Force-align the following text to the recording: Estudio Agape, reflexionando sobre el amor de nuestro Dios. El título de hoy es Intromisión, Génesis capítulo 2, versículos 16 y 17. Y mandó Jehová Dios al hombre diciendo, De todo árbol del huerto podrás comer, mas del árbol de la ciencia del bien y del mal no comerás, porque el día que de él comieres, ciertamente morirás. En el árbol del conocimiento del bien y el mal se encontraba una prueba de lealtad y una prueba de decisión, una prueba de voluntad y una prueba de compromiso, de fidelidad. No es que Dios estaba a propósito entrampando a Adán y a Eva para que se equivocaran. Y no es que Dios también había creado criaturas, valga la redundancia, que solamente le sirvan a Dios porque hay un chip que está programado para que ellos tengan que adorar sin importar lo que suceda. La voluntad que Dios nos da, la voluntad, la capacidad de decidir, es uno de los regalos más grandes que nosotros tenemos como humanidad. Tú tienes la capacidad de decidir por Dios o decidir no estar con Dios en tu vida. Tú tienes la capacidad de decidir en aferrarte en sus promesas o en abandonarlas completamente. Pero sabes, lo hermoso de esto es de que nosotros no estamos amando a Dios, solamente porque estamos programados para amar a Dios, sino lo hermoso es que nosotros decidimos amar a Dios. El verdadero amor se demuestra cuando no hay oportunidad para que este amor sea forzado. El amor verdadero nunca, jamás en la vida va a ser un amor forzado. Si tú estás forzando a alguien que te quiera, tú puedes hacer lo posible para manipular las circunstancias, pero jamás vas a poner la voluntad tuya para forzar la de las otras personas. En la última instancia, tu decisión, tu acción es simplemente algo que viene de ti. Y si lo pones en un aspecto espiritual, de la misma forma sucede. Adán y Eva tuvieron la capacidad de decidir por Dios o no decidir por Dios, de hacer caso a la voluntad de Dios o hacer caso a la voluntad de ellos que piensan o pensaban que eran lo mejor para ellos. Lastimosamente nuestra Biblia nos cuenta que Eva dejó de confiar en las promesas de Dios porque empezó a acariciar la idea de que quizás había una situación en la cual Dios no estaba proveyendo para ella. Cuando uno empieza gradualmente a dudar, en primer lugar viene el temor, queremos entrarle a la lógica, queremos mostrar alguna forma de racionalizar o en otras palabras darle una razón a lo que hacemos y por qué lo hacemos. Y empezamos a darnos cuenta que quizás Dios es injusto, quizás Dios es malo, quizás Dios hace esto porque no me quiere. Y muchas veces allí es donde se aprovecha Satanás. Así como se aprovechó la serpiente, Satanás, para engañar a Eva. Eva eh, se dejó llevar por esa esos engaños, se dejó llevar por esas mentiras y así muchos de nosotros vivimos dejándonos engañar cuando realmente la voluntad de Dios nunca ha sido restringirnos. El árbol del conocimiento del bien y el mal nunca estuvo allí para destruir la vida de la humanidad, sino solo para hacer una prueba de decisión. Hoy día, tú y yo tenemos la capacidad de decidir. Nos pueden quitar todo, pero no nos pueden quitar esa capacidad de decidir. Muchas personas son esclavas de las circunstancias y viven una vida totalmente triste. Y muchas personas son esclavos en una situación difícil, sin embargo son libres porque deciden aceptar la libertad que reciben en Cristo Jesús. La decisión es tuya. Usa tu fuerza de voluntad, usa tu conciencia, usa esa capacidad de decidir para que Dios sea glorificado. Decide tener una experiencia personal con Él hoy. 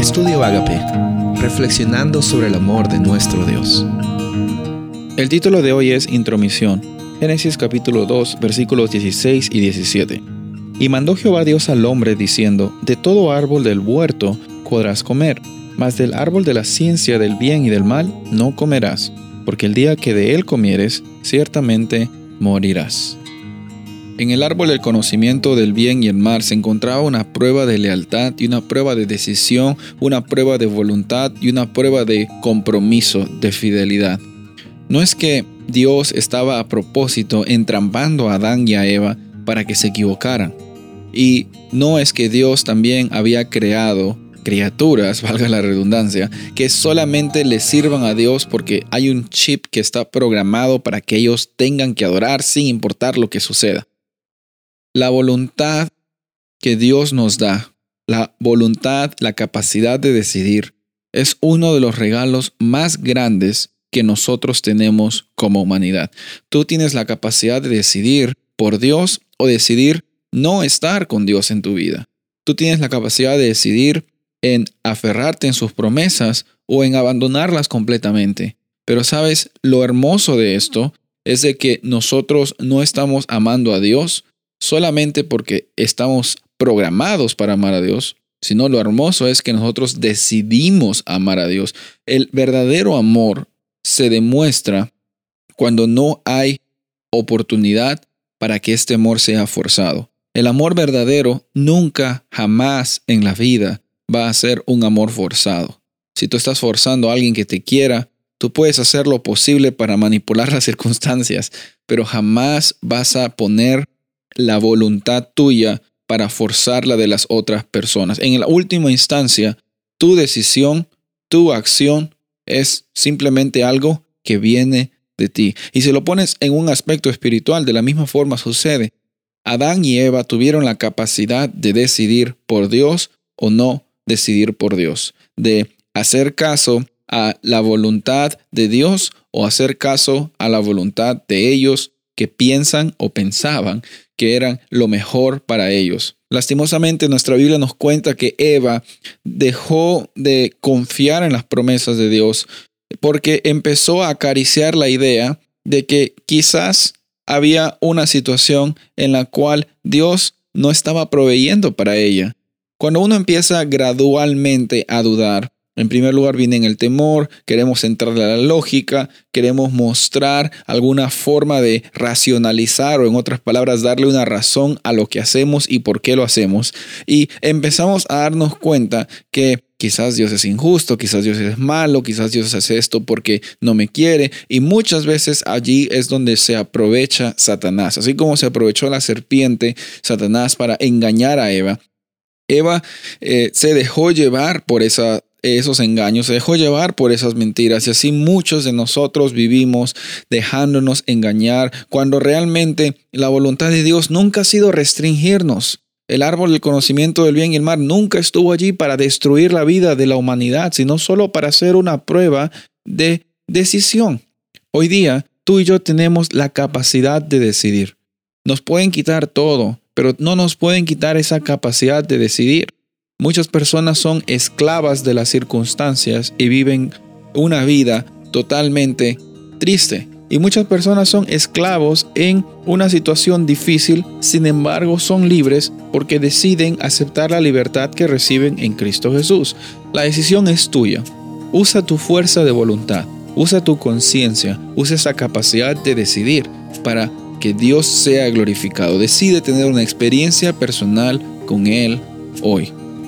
Estudio 0.00 0.42
Agape, 0.42 0.80
reflexionando 1.42 2.22
sobre 2.22 2.46
el 2.46 2.54
amor 2.54 2.88
de 2.88 2.98
nuestro 2.98 3.44
Dios. 3.44 3.84
El 5.18 5.28
título 5.28 5.60
de 5.60 5.74
hoy 5.74 5.90
es 5.90 6.08
Intromisión, 6.10 6.80
Génesis 7.20 7.58
capítulo 7.58 8.06
2, 8.06 8.38
versículos 8.40 8.90
16 8.92 9.50
y 9.52 9.60
17. 9.60 10.22
Y 10.78 10.88
mandó 10.88 11.16
Jehová 11.16 11.44
Dios 11.44 11.68
al 11.68 11.84
hombre 11.84 12.16
diciendo, 12.16 12.74
De 12.80 12.96
todo 12.96 13.30
árbol 13.30 13.62
del 13.62 13.80
huerto 13.80 14.38
podrás 14.70 15.04
comer, 15.04 15.42
mas 15.76 15.98
del 15.98 16.14
árbol 16.14 16.46
de 16.46 16.54
la 16.54 16.64
ciencia 16.64 17.18
del 17.18 17.36
bien 17.36 17.66
y 17.66 17.68
del 17.68 17.84
mal 17.84 18.10
no 18.32 18.56
comerás, 18.56 19.12
porque 19.44 19.66
el 19.66 19.74
día 19.74 19.96
que 19.96 20.14
de 20.14 20.34
él 20.34 20.46
comieres, 20.46 21.04
ciertamente 21.20 22.08
morirás. 22.38 23.18
En 24.20 24.30
el 24.30 24.42
árbol 24.42 24.68
del 24.68 24.82
conocimiento 24.82 25.56
del 25.56 25.72
bien 25.72 26.02
y 26.02 26.08
el 26.08 26.16
mal 26.18 26.42
se 26.42 26.52
encontraba 26.52 27.00
una 27.00 27.32
prueba 27.32 27.64
de 27.64 27.78
lealtad 27.78 28.34
y 28.36 28.48
una 28.48 28.60
prueba 28.60 28.94
de 28.94 29.06
decisión, 29.06 29.78
una 29.98 30.26
prueba 30.26 30.58
de 30.58 30.66
voluntad 30.66 31.32
y 31.40 31.48
una 31.48 31.72
prueba 31.72 32.04
de 32.04 32.28
compromiso, 32.42 33.26
de 33.40 33.50
fidelidad. 33.50 34.20
No 34.90 35.00
es 35.00 35.14
que 35.14 35.46
Dios 35.68 36.12
estaba 36.12 36.58
a 36.58 36.68
propósito 36.68 37.46
entrampando 37.46 38.28
a 38.28 38.34
Adán 38.34 38.68
y 38.68 38.74
a 38.74 38.86
Eva 38.86 39.16
para 39.46 39.64
que 39.64 39.74
se 39.74 39.86
equivocaran. 39.86 40.52
Y 41.14 41.46
no 41.72 41.98
es 41.98 42.12
que 42.12 42.28
Dios 42.28 42.64
también 42.64 43.08
había 43.12 43.48
creado 43.48 44.18
criaturas, 44.42 45.22
valga 45.22 45.48
la 45.48 45.62
redundancia, 45.62 46.30
que 46.54 46.68
solamente 46.68 47.42
le 47.46 47.58
sirvan 47.58 48.04
a 48.04 48.14
Dios 48.14 48.44
porque 48.44 48.84
hay 48.90 49.08
un 49.08 49.30
chip 49.30 49.64
que 49.70 49.80
está 49.80 50.10
programado 50.10 50.82
para 50.82 51.00
que 51.00 51.16
ellos 51.16 51.48
tengan 51.56 51.94
que 51.94 52.04
adorar 52.04 52.42
sin 52.42 52.66
importar 52.66 53.16
lo 53.16 53.30
que 53.30 53.40
suceda. 53.40 53.86
La 54.92 55.08
voluntad 55.08 55.88
que 56.58 56.76
Dios 56.76 57.12
nos 57.12 57.38
da, 57.38 57.72
la 58.08 58.34
voluntad, 58.40 59.12
la 59.20 59.34
capacidad 59.34 60.00
de 60.00 60.12
decidir, 60.12 60.74
es 61.12 61.36
uno 61.40 61.74
de 61.74 61.80
los 61.80 61.96
regalos 61.96 62.54
más 62.58 63.00
grandes 63.00 63.70
que 63.92 64.02
nosotros 64.02 64.62
tenemos 64.62 65.28
como 65.36 65.62
humanidad. 65.62 66.10
Tú 66.48 66.64
tienes 66.64 66.94
la 66.94 67.04
capacidad 67.04 67.62
de 67.62 67.68
decidir 67.68 68.34
por 68.56 68.78
Dios 68.78 69.20
o 69.38 69.46
decidir 69.46 70.04
no 70.32 70.62
estar 70.64 71.06
con 71.06 71.24
Dios 71.24 71.50
en 71.50 71.62
tu 71.62 71.74
vida. 71.74 72.08
Tú 72.44 72.54
tienes 72.54 72.80
la 72.80 72.88
capacidad 72.88 73.38
de 73.38 73.46
decidir 73.46 74.06
en 74.42 74.64
aferrarte 74.82 75.46
en 75.46 75.54
sus 75.54 75.72
promesas 75.72 76.46
o 76.66 76.82
en 76.82 76.96
abandonarlas 76.96 77.68
completamente. 77.68 78.56
Pero 78.84 79.04
sabes, 79.04 79.50
lo 79.62 79.84
hermoso 79.84 80.36
de 80.36 80.56
esto 80.56 80.94
es 81.24 81.42
de 81.42 81.56
que 81.56 81.80
nosotros 81.82 82.56
no 82.58 82.82
estamos 82.82 83.24
amando 83.28 83.72
a 83.72 83.80
Dios, 83.80 84.24
solamente 84.60 85.24
porque 85.24 85.68
estamos 85.76 86.36
programados 86.56 87.34
para 87.34 87.54
amar 87.54 87.74
a 87.74 87.80
Dios, 87.80 88.16
sino 88.42 88.68
lo 88.68 88.80
hermoso 88.80 89.26
es 89.26 89.42
que 89.42 89.52
nosotros 89.52 90.00
decidimos 90.00 91.02
amar 91.06 91.38
a 91.38 91.48
Dios. 91.48 91.74
El 92.06 92.28
verdadero 92.32 92.96
amor 92.96 93.48
se 93.82 94.10
demuestra 94.10 94.92
cuando 95.56 95.86
no 95.86 96.22
hay 96.24 96.60
oportunidad 97.10 98.02
para 98.38 98.58
que 98.60 98.72
este 98.72 98.94
amor 98.94 99.20
sea 99.20 99.46
forzado. 99.46 100.10
El 100.32 100.46
amor 100.46 100.74
verdadero 100.74 101.48
nunca, 101.54 102.24
jamás 102.30 103.02
en 103.06 103.24
la 103.24 103.34
vida 103.34 103.82
va 104.14 104.28
a 104.28 104.34
ser 104.34 104.62
un 104.66 104.84
amor 104.84 105.10
forzado. 105.10 105.82
Si 106.14 106.28
tú 106.28 106.36
estás 106.36 106.60
forzando 106.60 107.10
a 107.10 107.14
alguien 107.14 107.34
que 107.34 107.44
te 107.44 107.62
quiera, 107.62 108.08
tú 108.38 108.52
puedes 108.52 108.78
hacer 108.78 109.06
lo 109.06 109.22
posible 109.22 109.72
para 109.72 109.96
manipular 109.96 110.52
las 110.52 110.64
circunstancias, 110.70 111.52
pero 111.86 112.04
jamás 112.04 112.76
vas 112.80 113.16
a 113.16 113.28
poner 113.36 113.84
la 114.34 114.58
voluntad 114.58 115.28
tuya 115.34 115.82
para 116.06 116.28
forzar 116.28 116.86
la 116.86 116.96
de 116.96 117.06
las 117.06 117.26
otras 117.28 117.64
personas. 117.64 118.18
En 118.18 118.38
la 118.40 118.46
última 118.46 118.90
instancia, 118.90 119.56
tu 119.98 120.16
decisión, 120.16 120.88
tu 121.28 121.52
acción 121.52 122.14
es 122.46 122.86
simplemente 122.94 123.62
algo 123.64 124.04
que 124.24 124.38
viene 124.38 124.90
de 125.16 125.28
ti. 125.28 125.54
Y 125.72 125.82
si 125.82 125.92
lo 125.92 126.04
pones 126.04 126.36
en 126.40 126.52
un 126.52 126.68
aspecto 126.68 127.10
espiritual, 127.10 127.64
de 127.64 127.72
la 127.72 127.82
misma 127.82 128.06
forma 128.06 128.38
sucede. 128.38 128.92
Adán 129.44 129.84
y 129.84 129.98
Eva 129.98 130.24
tuvieron 130.24 130.64
la 130.64 130.76
capacidad 130.76 131.48
de 131.48 131.72
decidir 131.72 132.36
por 132.46 132.68
Dios 132.68 133.10
o 133.36 133.50
no 133.50 133.84
decidir 134.06 134.54
por 134.54 134.76
Dios, 134.76 135.14
de 135.36 135.68
hacer 135.94 136.34
caso 136.34 136.84
a 137.08 137.36
la 137.42 137.60
voluntad 137.60 138.38
de 138.50 138.68
Dios 138.68 139.12
o 139.30 139.46
hacer 139.46 139.78
caso 139.78 140.30
a 140.38 140.48
la 140.48 140.58
voluntad 140.58 141.22
de 141.28 141.52
ellos 141.52 141.92
que 142.20 142.28
piensan 142.28 142.94
o 142.98 143.08
pensaban 143.08 143.80
que 144.14 144.36
eran 144.36 144.60
lo 144.68 144.88
mejor 144.88 145.40
para 145.40 145.70
ellos. 145.70 146.18
Lastimosamente 146.28 147.08
nuestra 147.08 147.34
Biblia 147.34 147.56
nos 147.56 147.72
cuenta 147.72 148.14
que 148.14 148.34
Eva 148.36 148.84
dejó 149.24 150.12
de 150.14 150.54
confiar 150.60 151.22
en 151.22 151.32
las 151.32 151.44
promesas 151.44 151.96
de 151.96 152.10
Dios 152.10 152.46
porque 153.00 153.40
empezó 153.44 154.02
a 154.02 154.10
acariciar 154.10 154.74
la 154.74 154.90
idea 154.90 155.40
de 155.64 155.86
que 155.86 156.14
quizás 156.26 156.92
había 157.24 157.78
una 157.80 158.06
situación 158.06 158.78
en 158.96 159.12
la 159.12 159.24
cual 159.24 159.68
Dios 159.82 160.34
no 160.52 160.70
estaba 160.70 161.08
proveyendo 161.08 161.72
para 161.72 161.96
ella. 161.96 162.36
Cuando 162.76 163.00
uno 163.00 163.14
empieza 163.14 163.64
gradualmente 163.64 164.84
a 164.88 165.02
dudar, 165.02 165.54
en 165.80 165.88
primer 165.88 166.12
lugar 166.12 166.36
viene 166.36 166.58
el 166.66 166.76
temor, 166.76 167.30
queremos 167.46 167.84
entrarle 167.84 168.22
a 168.22 168.28
la 168.28 168.36
lógica, 168.36 169.08
queremos 169.32 169.72
mostrar 169.72 170.52
alguna 170.66 171.08
forma 171.08 171.62
de 171.62 171.84
racionalizar 171.94 173.00
o 173.00 173.08
en 173.08 173.14
otras 173.14 173.40
palabras 173.40 173.80
darle 173.80 174.06
una 174.06 174.26
razón 174.26 174.78
a 174.82 174.92
lo 174.92 175.06
que 175.06 175.20
hacemos 175.20 175.64
y 175.66 175.78
por 175.78 176.02
qué 176.02 176.16
lo 176.16 176.22
hacemos. 176.22 176.74
Y 177.06 177.30
empezamos 177.40 178.04
a 178.10 178.16
darnos 178.16 178.58
cuenta 178.58 179.08
que 179.30 179.64
quizás 179.78 180.16
Dios 180.16 180.32
es 180.32 180.44
injusto, 180.44 180.98
quizás 180.98 181.24
Dios 181.24 181.38
es 181.38 181.56
malo, 181.56 182.02
quizás 182.02 182.32
Dios 182.32 182.52
hace 182.52 182.76
esto 182.76 183.02
porque 183.02 183.40
no 183.62 183.72
me 183.72 183.88
quiere. 183.88 184.32
Y 184.48 184.60
muchas 184.60 185.06
veces 185.06 185.42
allí 185.46 185.88
es 185.90 186.08
donde 186.08 186.36
se 186.36 186.56
aprovecha 186.56 187.32
Satanás. 187.38 187.96
Así 187.96 188.14
como 188.14 188.36
se 188.36 188.44
aprovechó 188.44 188.90
la 188.90 189.00
serpiente, 189.00 189.76
Satanás, 190.02 190.56
para 190.56 190.76
engañar 190.78 191.38
a 191.38 191.50
Eva. 191.50 191.80
Eva 192.48 192.82
eh, 193.22 193.50
se 193.54 193.72
dejó 193.72 194.10
llevar 194.10 194.66
por 194.66 194.82
esa 194.82 195.22
esos 195.42 195.80
engaños, 195.80 196.26
se 196.26 196.34
dejó 196.34 196.56
llevar 196.56 196.94
por 196.94 197.12
esas 197.12 197.34
mentiras 197.34 197.86
y 197.86 197.90
así 197.90 198.12
muchos 198.12 198.64
de 198.64 198.72
nosotros 198.72 199.32
vivimos 199.32 199.94
dejándonos 200.28 201.02
engañar 201.06 201.72
cuando 201.88 202.20
realmente 202.20 202.96
la 203.12 203.28
voluntad 203.28 203.70
de 203.70 203.82
Dios 203.82 204.10
nunca 204.10 204.42
ha 204.42 204.44
sido 204.44 204.72
restringirnos. 204.72 205.80
El 206.08 206.22
árbol 206.22 206.50
del 206.50 206.60
conocimiento 206.60 207.24
del 207.24 207.36
bien 207.36 207.52
y 207.52 207.56
el 207.56 207.62
mal 207.62 207.86
nunca 207.86 208.18
estuvo 208.18 208.52
allí 208.52 208.72
para 208.72 208.96
destruir 208.96 209.52
la 209.52 209.62
vida 209.64 209.94
de 209.94 210.06
la 210.06 210.16
humanidad, 210.16 210.72
sino 210.72 210.98
solo 210.98 211.30
para 211.30 211.48
hacer 211.48 211.76
una 211.76 212.04
prueba 212.04 212.50
de 212.84 213.26
decisión. 213.46 214.20
Hoy 214.72 214.88
día, 214.88 215.26
tú 215.44 215.60
y 215.60 215.64
yo 215.64 215.80
tenemos 215.80 216.32
la 216.32 216.48
capacidad 216.48 217.22
de 217.22 217.38
decidir. 217.38 217.96
Nos 218.44 218.60
pueden 218.60 218.90
quitar 218.90 219.26
todo, 219.26 219.80
pero 219.94 220.14
no 220.18 220.34
nos 220.34 220.56
pueden 220.56 220.84
quitar 220.84 221.16
esa 221.16 221.40
capacidad 221.40 222.02
de 222.02 222.18
decidir. 222.18 222.68
Muchas 223.20 223.48
personas 223.48 223.98
son 223.98 224.24
esclavas 224.26 225.04
de 225.04 225.12
las 225.12 225.28
circunstancias 225.28 226.32
y 226.38 226.48
viven 226.48 226.94
una 227.34 227.66
vida 227.66 228.06
totalmente 228.30 229.18
triste. 229.58 230.08
Y 230.30 230.38
muchas 230.38 230.64
personas 230.64 231.10
son 231.10 231.26
esclavos 231.28 232.06
en 232.14 232.46
una 232.64 232.88
situación 232.88 233.44
difícil, 233.44 234.06
sin 234.20 234.46
embargo 234.46 234.98
son 234.98 235.28
libres 235.28 235.70
porque 235.92 236.18
deciden 236.18 236.78
aceptar 236.80 237.30
la 237.30 237.42
libertad 237.42 237.90
que 237.90 238.06
reciben 238.06 238.58
en 238.58 238.72
Cristo 238.72 239.12
Jesús. 239.12 239.54
La 239.92 240.00
decisión 240.00 240.48
es 240.48 240.70
tuya. 240.70 241.04
Usa 241.52 241.84
tu 241.84 241.98
fuerza 241.98 242.42
de 242.42 242.52
voluntad, 242.52 243.04
usa 243.36 243.62
tu 243.62 243.78
conciencia, 243.78 244.58
usa 244.76 244.96
esa 244.96 245.12
capacidad 245.12 245.76
de 245.76 245.94
decidir 245.94 246.48
para 246.82 247.12
que 247.38 247.52
Dios 247.52 247.84
sea 247.84 248.30
glorificado. 248.30 248.98
Decide 248.98 249.42
tener 249.42 249.66
una 249.66 249.82
experiencia 249.82 250.54
personal 250.54 251.20
con 251.44 251.66
Él 251.66 252.00
hoy. 252.40 252.72